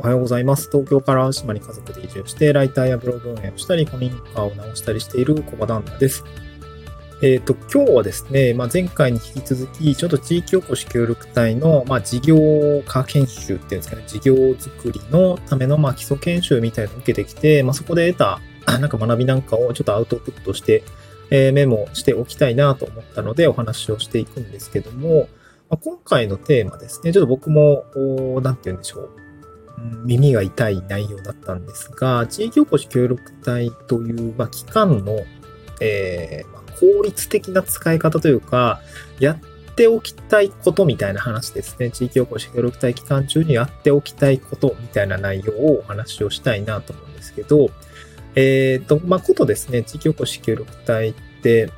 [0.00, 0.70] おはようございます。
[0.70, 6.22] 東京から島に家族で移住して、ライターやブログ運営をしたり、古民家を直したりしている小場旦那です。
[7.20, 12.36] えっ、と、今日はですね、まあ、前回に引き続き、ちょっと地域おこし協力隊の、まあ、事業
[12.86, 18.18] 化研修っていうんですかね、事業作りのための、まあ、基礎研修みたいなのを受けてきて、まあ、そこで得
[18.66, 20.84] た、なんか学びなんかをちょっとアウトプットして、
[21.30, 25.28] えーメモしておきたいなと思ったので、お話をしていくんですけども、
[25.68, 29.27] まあ、今回のテーマですね、ちょっと僕も、おーなんて言うんでしょう。
[30.04, 35.24] 耳が痛い内容だったんですが、地域おこし協力隊という、まあ、機関の、
[35.80, 38.80] えーまあ効率的な使い方というか、
[39.18, 41.90] やっておきたいことみたいな話ですね。
[41.90, 47.70] 地域おこし協力隊期間中にやっておきたいことみたいな内容をお話をしたいなと思うんですけど、
[48.36, 51.70] えっ、と、まあ、ことですね、地域おこし協力隊って、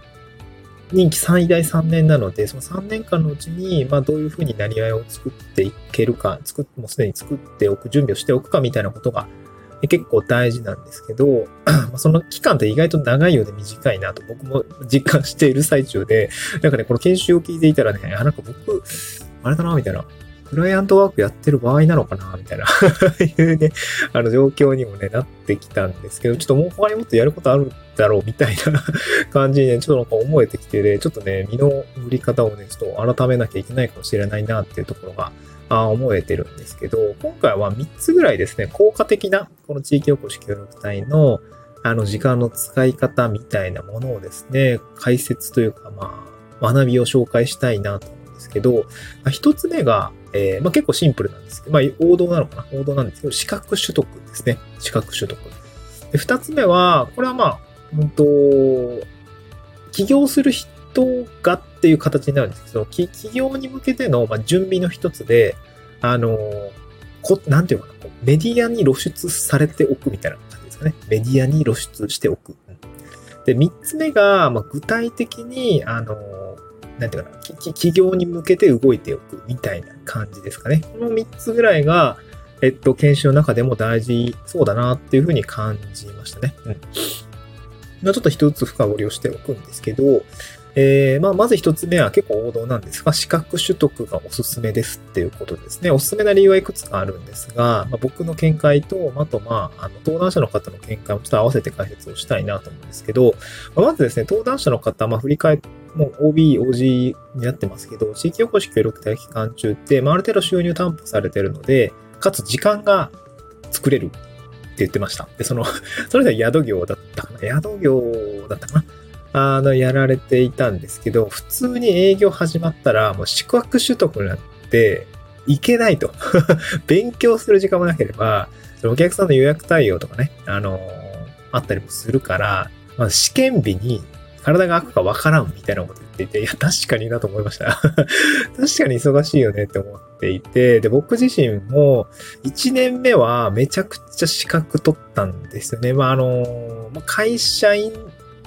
[0.93, 9.27] 任期最大3年なので、その3年間のうちに、まあ、どういうふうになりわいを作っていけるか、作っもうすでに作っておく、準備をしておくかみたいなことが
[9.89, 11.47] 結構大事なんですけど、
[11.97, 16.29] その期間って意外と長いようで短いなと僕も実感している最中で、
[16.63, 18.83] なんかね、この研修を聞いていたらね、あ、なんか僕、
[19.43, 20.05] あれだな、みたいな。
[20.51, 22.67] クライアントワークやってる場合なのかなみたいな。
[23.25, 23.73] いうね、
[24.13, 28.83] あの状況にもね、なってきたんですけど、ちょっともう他にもっとやることあるだろうみたいな
[29.31, 35.31] 感じにね、ちょっとなんか思えてきてね、ちょっとね、身の振り方をね、ちょっと改めなきゃいけないかもしれないなっていうところが、
[35.69, 41.39] あ思えてるんですけど、今回は3つぐらいですね、効果的な、この地域おこし協力隊の、
[41.85, 46.27] あの、時間の使い方みたいなものをですね、解説というか、ま
[46.61, 48.09] あ、学びを紹介したいなと
[48.41, 48.81] ですけど、ま
[49.27, 52.81] あ、1つ目が、えーまあ、結構シンプルなんですけど、まあ、王道なのかな？
[52.81, 54.59] 王道なんですけど、資格取得ですね。
[54.79, 55.39] 資格取得。
[56.13, 57.59] で、2つ目は、これはまあ、
[57.97, 58.25] うんと、
[59.93, 60.69] 起業する人
[61.43, 65.57] がっていう形になるんですけど、き起業に向けての、まあ、準備の一つで、
[66.01, 66.39] あの、
[67.23, 70.95] こなんていうかな、メディアに露出されておくみたいな感じですかね。
[71.09, 72.57] メディアに露出しておく。
[73.47, 76.15] で、三つ目が、まあ、具体的に、あの、
[77.01, 80.83] なんていうかな、企業に向けて動いておくみたいな感じですかね。
[80.93, 82.19] この3つぐらいが、
[82.63, 86.55] えっと、研修の中でも大事そうだなっていうふうに感じましたね。
[86.67, 86.77] うん。
[88.03, 90.23] まちょっと一つ深掘りをしておくんですけど、
[90.75, 95.91] えーまあ、まず一つ目は結構王道なんですが、資格取得がおすすめですっていうことですね。
[95.91, 103.35] おすすめな理由はいくつかあるんですが、まあ、僕の見解と、あと、まあ、あの、登壇者の方の見解をちょっと合わせて解説をしたいなと思うんですけど、
[103.75, 113.11] まあまずですね、登壇者の方、まあ、振り返ってもう OB、OG になってますけど、地域おこし協力隊期間中って、まあ、ある程度収入担保されてるので、かつ時間が
[113.73, 114.19] 作れるって
[114.79, 115.29] 言ってました。
[115.37, 115.65] で、その、
[116.09, 117.61] それでは宿業だったかな？
[117.61, 118.03] 宿業
[118.49, 118.85] だったかな？
[119.33, 124.39] あの、やられていたんですけど、普通に営業始まったら、もう宿泊取得になん
[124.71, 125.07] て、
[125.47, 126.13] いけないと。
[126.87, 128.49] 勉強する時間もなければ、
[128.85, 130.81] お客さんの予約対応とかね、あの
[131.53, 134.03] あったりもするから、まあ、試験日に
[134.43, 137.67] 体が空くかわからんみたいなこと言っていて、いや、確かになと思いました。
[137.83, 138.05] 確か
[138.89, 142.07] に忙しいよねって思っていて、で、僕自身も
[142.45, 145.93] 1年目はめちゃくちゃ資格取ったんですよね。
[145.93, 147.93] まあ、あの、まあ会社員、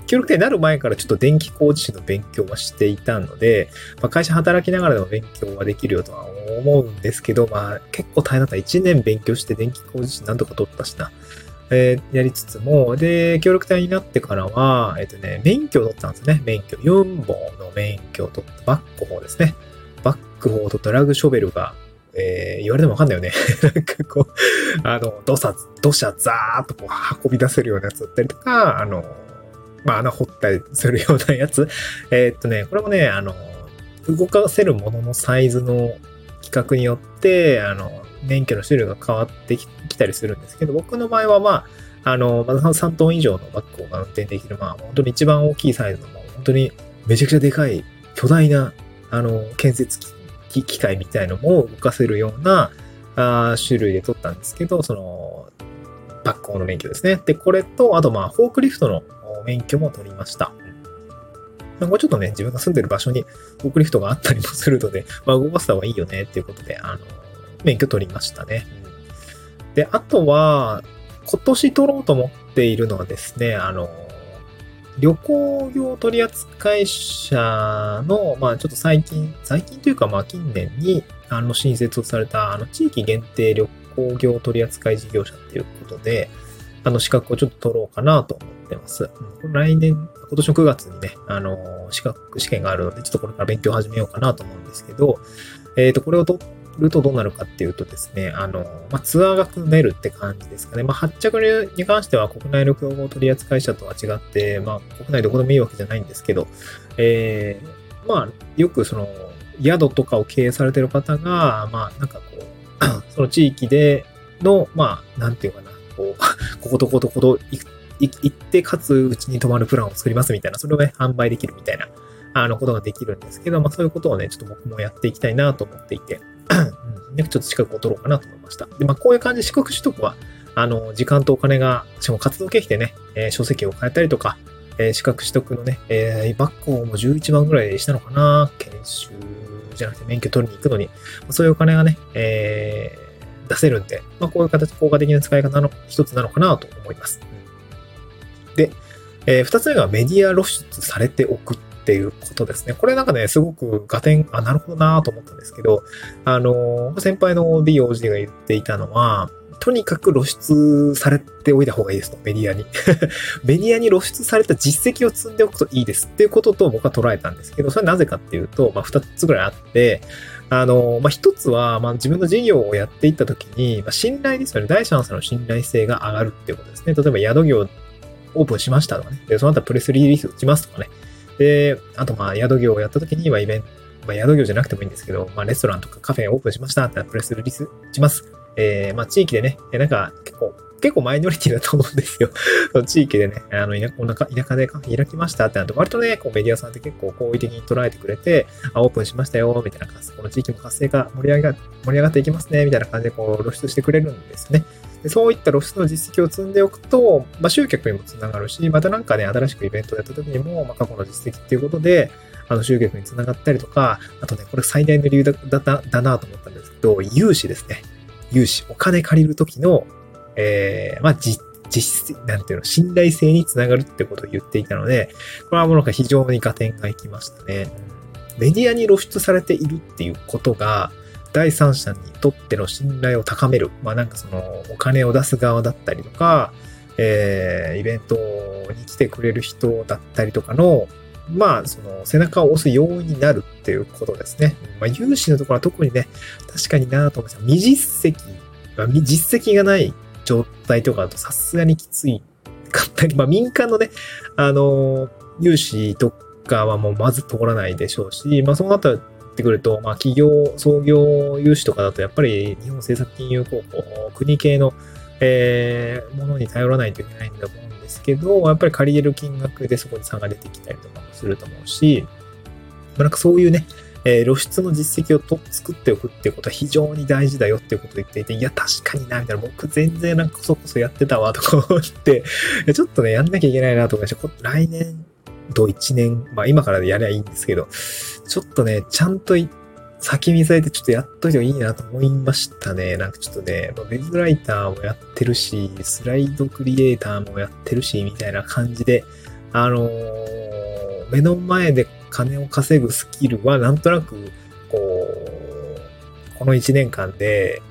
[0.07, 3.69] 協力隊になる前からちょっと電気工事士の勉強はしていたので、
[4.01, 6.25] まあ、会社働きながらでも勉強はできるよとは
[6.59, 8.55] 思うんですけど、まあ結構大変だった。
[8.55, 11.11] 1年勉強して電気工事士なんとか取ったしな。
[11.69, 16.41] えーやりつつも、で、協力隊になってからは、えっ、とね、免許を取ったんですね。
[16.45, 16.77] 免許。
[16.77, 18.63] 4本の免許を取った。
[18.65, 19.55] バックホーですね。
[20.03, 21.73] バックホーとドラグショベルが、
[22.13, 23.31] えー言われてもわかんないよね。
[23.63, 24.33] なんかこう、
[24.83, 29.03] あの、土砂、土砂ザーっとこう運び出せるようなやつだったりとか、あの、
[29.85, 31.67] まあ穴掘ったりするようなやつ。
[32.11, 33.35] えーっとね、これもね、あの、
[34.07, 35.94] 動かせるもののサイズの
[36.41, 39.67] 規格によって、あの、免許の種類が変わってき
[39.97, 41.51] たりするんですけど、僕の場合はま
[42.03, 46.71] あ、あの、まあ、3トン以上のバッグが運転できる、まあ、本当に一番大きいサイズの、本当に
[47.05, 47.83] めちゃくちゃでかい、
[48.15, 48.73] 巨大な、
[49.09, 52.71] あの、建設機機械みたいのも動かせるような、
[53.15, 55.47] あ種類で取ったんですけど、その、
[56.24, 57.19] バックホーの免許ですね。
[57.25, 59.03] で、これと、あとまあ、フォークリフトの
[59.44, 60.51] 免許も取りました。
[61.80, 63.22] まあもうちょっとね、自分が住んでる場所に
[63.62, 67.00] フォークリフトがあったりもするので、まあ、動かせた方がいいよねっていうことで、あの、
[67.63, 68.66] 免許取りましたね。
[69.75, 70.84] で、あとは、
[71.25, 73.90] 今年取ろうと思っているのはですね、あの、
[75.00, 86.30] 旅行業取扱者の、まあちょっと最近、最近というかまあ近年に、あの、新設をされた、あの、地域限定旅行業取扱事業者っていうことで、
[86.83, 89.09] あの、資格をちょっと取ろうかなと思ってます。
[89.44, 91.57] うん来年、今年の9月にね、あの、
[91.91, 95.19] 資格、試験があるので、ちょっとこれから勉強を始めようかなと思うんですけど、
[95.77, 96.41] えっ、と、これを取っ
[96.80, 100.83] るとどうなるかっていうとですね、あの、まあ、ツアーが組めるって感じですかね。
[100.83, 106.47] まあ、発着に関しては国内の競合取扱者とは違って、まあ、国内どこでもいいわけじゃないんですけど、
[106.97, 109.07] えー、まあ、よくその、
[109.62, 114.06] 宿とかを経営されてる方が、まあ、なんかこう、 その地域で
[114.41, 115.62] の、まあ、なんていうかな、
[115.95, 116.22] こう、
[116.62, 117.40] こことことこと
[118.00, 121.88] 行って、かつうちに泊まるプランを作りますみたいな、それをね、販売できるみたいな、
[122.34, 126.19] あの、ことができるんですけど、まあ、そういうことをね、ちょっと僕もやっていきたいなと思っていて、
[126.50, 128.68] うん、ちょっと資格を取ろうかなと思いました。
[128.78, 130.16] で、まあ、こういう感じで資格取得は、
[130.56, 134.38] あの、時間とお金が、しかも活動経費でね、えー、書籍を変えたりとか、
[134.78, 139.10] えー、資格取得のね、えー、バッグもう11万ぐらいしたのかな研修
[139.75, 140.90] じゃなくて免許取りに行くのに、
[141.30, 143.12] そういうお金がね、えー、
[143.48, 147.19] 出せるんで、まあ、こういう形、効果的な使い方の一つなのかなと思います。
[148.56, 148.72] で、
[149.25, 152.74] えー、二つ目がメディア露出されておくっていうことですね。
[152.74, 155.84] これなんかね、すごく合点、あ、なるほどなと思ったんですけど、
[156.25, 159.30] あのー、先輩の DOG が言っていたのは、
[159.63, 162.66] とにかく露出されておいた方がいいですと、メディアに。
[163.45, 170.01] メディアに露出された実績を積んでおくといいですっていうことと僕は捉えたんですけど、それはなぜかっていうと、まあ、二つぐらいあって、
[170.61, 174.67] あの、まあ、一つは、まあ、自分の事業をやっていったときに、まあ、信頼ですよね。
[174.67, 176.94] 第三者の信頼性が上がるっていうことですね。
[176.94, 177.67] 例えば宿業
[178.35, 179.23] オープンしましたとかね。
[179.27, 180.89] で、その後プレスリリース打ちますとかね。
[181.38, 183.67] で、あとまあ宿業をやった時にはイベント、
[184.07, 188.25] まあ宿業じゃなくてもいいんですけど、まあレストランとかカフェオープンしましたってプレスリリース打ちます。
[188.56, 190.53] えー、まあ地域でね、なんか結構、
[190.83, 192.30] 結構マイノリティだと思うんですよ。
[192.85, 201.53] 地域でね、あの、田舎田舎で開きましたってなると、割とね、こうメディアさんって結構好意的に捉えてくれて、あ、オープンしましたよ、みたいな感じで、この地域も活性化盛り上が、
[201.85, 204.65] 盛り上がっていきますね、みたいな感じでこう露出してくれるんですね。
[205.03, 212.12] でそういった露出の実績を積んでおくと、まあ、集客にもつながるし、またなんかね、新しくイベントをやった時にも、まあ、過去の実績っていうことで、
[212.50, 217.81] あの、集客につながったりとか、あとね、これ最大の理由だだだだなと思ったんですけど、融資ですね。
[218.31, 218.65] 融資。
[218.69, 219.85] お金借りる時の、
[220.35, 225.09] えー、まあ、実、実、なんていうの、信頼性につながるってことを言っていたので、
[225.50, 227.71] これはもうなんか非常に合点がいきましたね。
[228.38, 230.91] メディアに露出されているっていうことが、
[231.33, 233.71] 第三者にとっての信頼を高める。
[233.83, 236.53] まあなんかそのお金を出す側だったりとか、
[236.97, 238.15] えー、イベント
[238.77, 240.88] に来てくれる人だったりとかの、
[241.30, 244.56] まあその背中を押す要因になるっていうことですね。
[244.80, 246.07] まあ融資のところは特にね、
[246.51, 247.45] 確かになと思います。
[247.45, 248.18] 未実績、
[248.77, 249.94] まあ、実績がない
[250.25, 252.21] 状態とかだとさすがにきつい
[252.71, 253.89] かったり、まあ民間のね、
[254.35, 255.09] あの、
[255.39, 256.11] 融資と
[256.45, 258.99] かはもうまず通らないでしょうし、まあその後
[259.33, 264.73] ってくると、まあ、企業、創業融資とかだと、やっぱり日本政策金融高校、国系の、
[265.19, 272.09] えー、ものに頼らないといけないんだと思うんですけど、やっぱり借りれる金額でそこに差が出てきたりとかもすると思うし、ま
[272.99, 273.65] あ、なんかそういうね、
[274.05, 282.23] えー、露出の実績をと作っておくっていうことは非常に大事だよっていうことを言っていて、いや、確かにな、みたいな、僕全然なんかこそこそやってたわ、とか思って、
[282.73, 284.50] ちょっとね、やんなきゃいけないなと思いました。
[284.50, 285.05] 来年
[285.53, 287.67] と1年、まあ今からでやりゃいいんですけど、
[288.27, 289.35] ちょっとね、ちゃんと
[290.00, 292.97] 先見据えてちょっとやっといてもいいなと思いましたね。
[292.97, 299.06] なんかちょっとね、ウェブライターもやってるし、スライドクリエイターもやってるし、みたいな感じで、
[299.53, 304.31] あのー、目の前で金を稼ぐスキルはなんとなく、
[304.69, 307.61] こう、この1年間で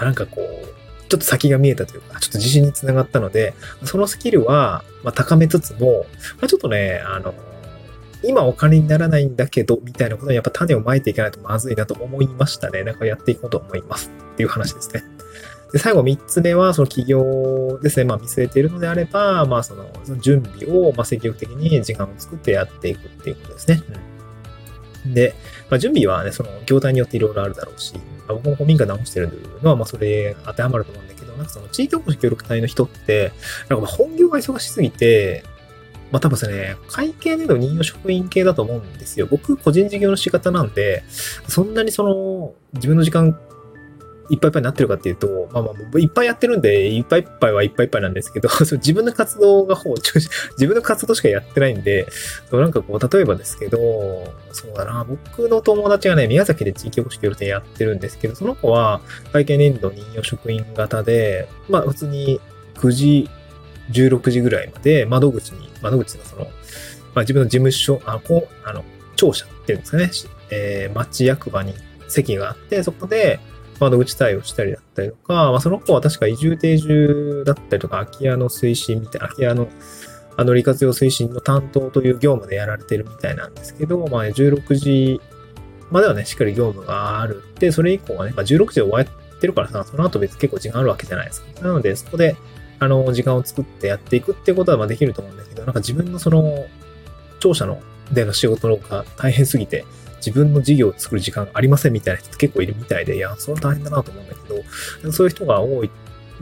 [0.00, 6.06] ま、なんかこう、ちょっと先が見えたというか、ちょっと自信につながったので、そのスキルは、ま高めつつも、
[6.40, 7.34] まあ、ちょっとね、あの、
[8.22, 12.82] 今お金にならないんだけど、みたいなことにやっぱ種をまいていかないとまずいなと思いましたね。
[12.82, 15.04] なんかやっていこうと思いますっていう話ですね。
[15.72, 19.86] で、最後3つ目は、その企業ですね、まあ見据えているのであれば、まあその、
[20.18, 23.82] 準備を、まあ積極的に時間を作ってやっていくっていうことですね。
[25.06, 25.34] うん、で、
[25.70, 28.00] まあ準備はね、その業態によっていろいろあるだろうし、ま
[28.30, 29.30] あ僕も古民家直してる
[29.62, 33.32] のは、まあそれ当てはまると思うんだけど、なんかその地域おこし協力隊の人って、
[33.68, 35.44] なんか本業が忙しすぎて、
[36.10, 39.28] まあ多分ですね、会計年度任用職員系だと思うんですよ。
[39.30, 41.04] 僕個人事業の仕方なんで、
[41.46, 43.38] そんなにその自分の時間
[44.30, 52.06] いっぱいいっぱいになってるかっていうと、まあまあ、いっぱいやってるんで、いっぱいいっぱいはいっぱいいっぱいなんですけど、 自分の活動がほう、 自分の活動しかやってないんで、
[52.52, 53.78] なんかこう、例えばですけど、
[54.52, 59.00] そうだな、僕の友達がね、宮崎で地域おこし協力店やってるんですけど、その子は
[59.32, 62.40] 会計年度任用職員型で、まあ普通に
[62.76, 63.28] 9時、
[63.90, 66.50] 16時ぐらいまで窓口に、窓口のその、ま
[67.16, 68.84] あ自分の事務所、あ、こう、あの、
[69.16, 70.10] 庁舎っていうんですかね、
[70.50, 71.74] えー、町役場に
[72.08, 73.40] 席があって、そこで、
[73.80, 79.68] 窓口対応したりだったりとか、まあ、その子は確か移住定住だったりとか、空き家の推進みたいな、空き家の
[80.36, 85.20] あの利活用推進の担当という業務でやられてるみたいなんですけど、まあ、16時
[85.90, 91.62] まではね、しっかり業務があるって、それ以降はね、まあ、16時で終わってるからさ、その後別に結構時間あるわけじゃないですか。
[91.62, 92.36] なので、そこで、
[92.78, 96.66] あの、時間を作ってやっていくってことはまあできると思うんだけど、なんか自分のその、
[97.40, 97.80] 聴者の
[98.12, 99.84] での仕事のが大変すぎて、
[100.16, 105.90] 自分の事業を作る時間ありませんみたいな人結構いるみたいで、いや、それは大変だなと思うんだけど、そういう人が多い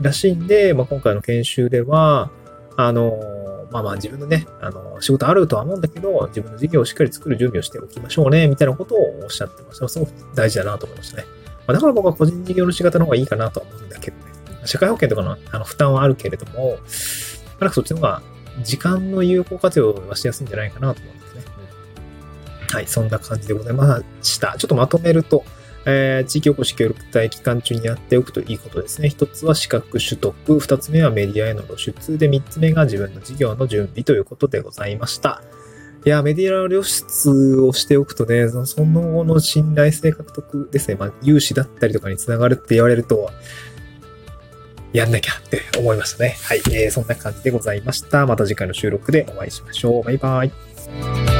[0.01, 2.29] らしいんで、まあ、今回の研修では、
[2.75, 3.13] あの、
[3.71, 9.87] まあまあ自分のね、あの、仕事あるとは思うんだけど、自分の事業をしっかり作る準備をしておきましょうね、みたいなことをおっしゃってました。
[9.87, 11.25] すごく大事だなと思いましたね。
[11.67, 14.23] まあ、だから僕は個人事業の仕方の方がいいかなとは思うんだけどね。
[14.65, 16.79] 社会保険とかのあの負担はあるけれども、
[17.59, 18.21] なんかそっちの方が
[18.63, 21.28] 時間の有効活用はしやすいんじゃないかなと思うんですね。
[22.71, 24.55] はい、そんな感じでございました。
[24.57, 25.43] ちょっとまとめると、
[25.85, 29.09] えー、地域おこし協力隊期間中にやっておくといいことですね。
[29.09, 35.41] 一つは資格取得、二つ目はメディアへの露出で、三つ目が自分の事業の準備ということでございました。
[36.05, 43.31] いや、メディアの露出をしておくとね、その後の信頼性獲得ですね、まあ、融資だったりとかにつながるって言われると、
[44.93, 46.37] やんなきゃって思いましたね。
[46.43, 48.25] はい、えー、そんな感じでございました。
[48.25, 50.03] また次回の収録でお会いしましょう。
[50.03, 51.38] バイバイ。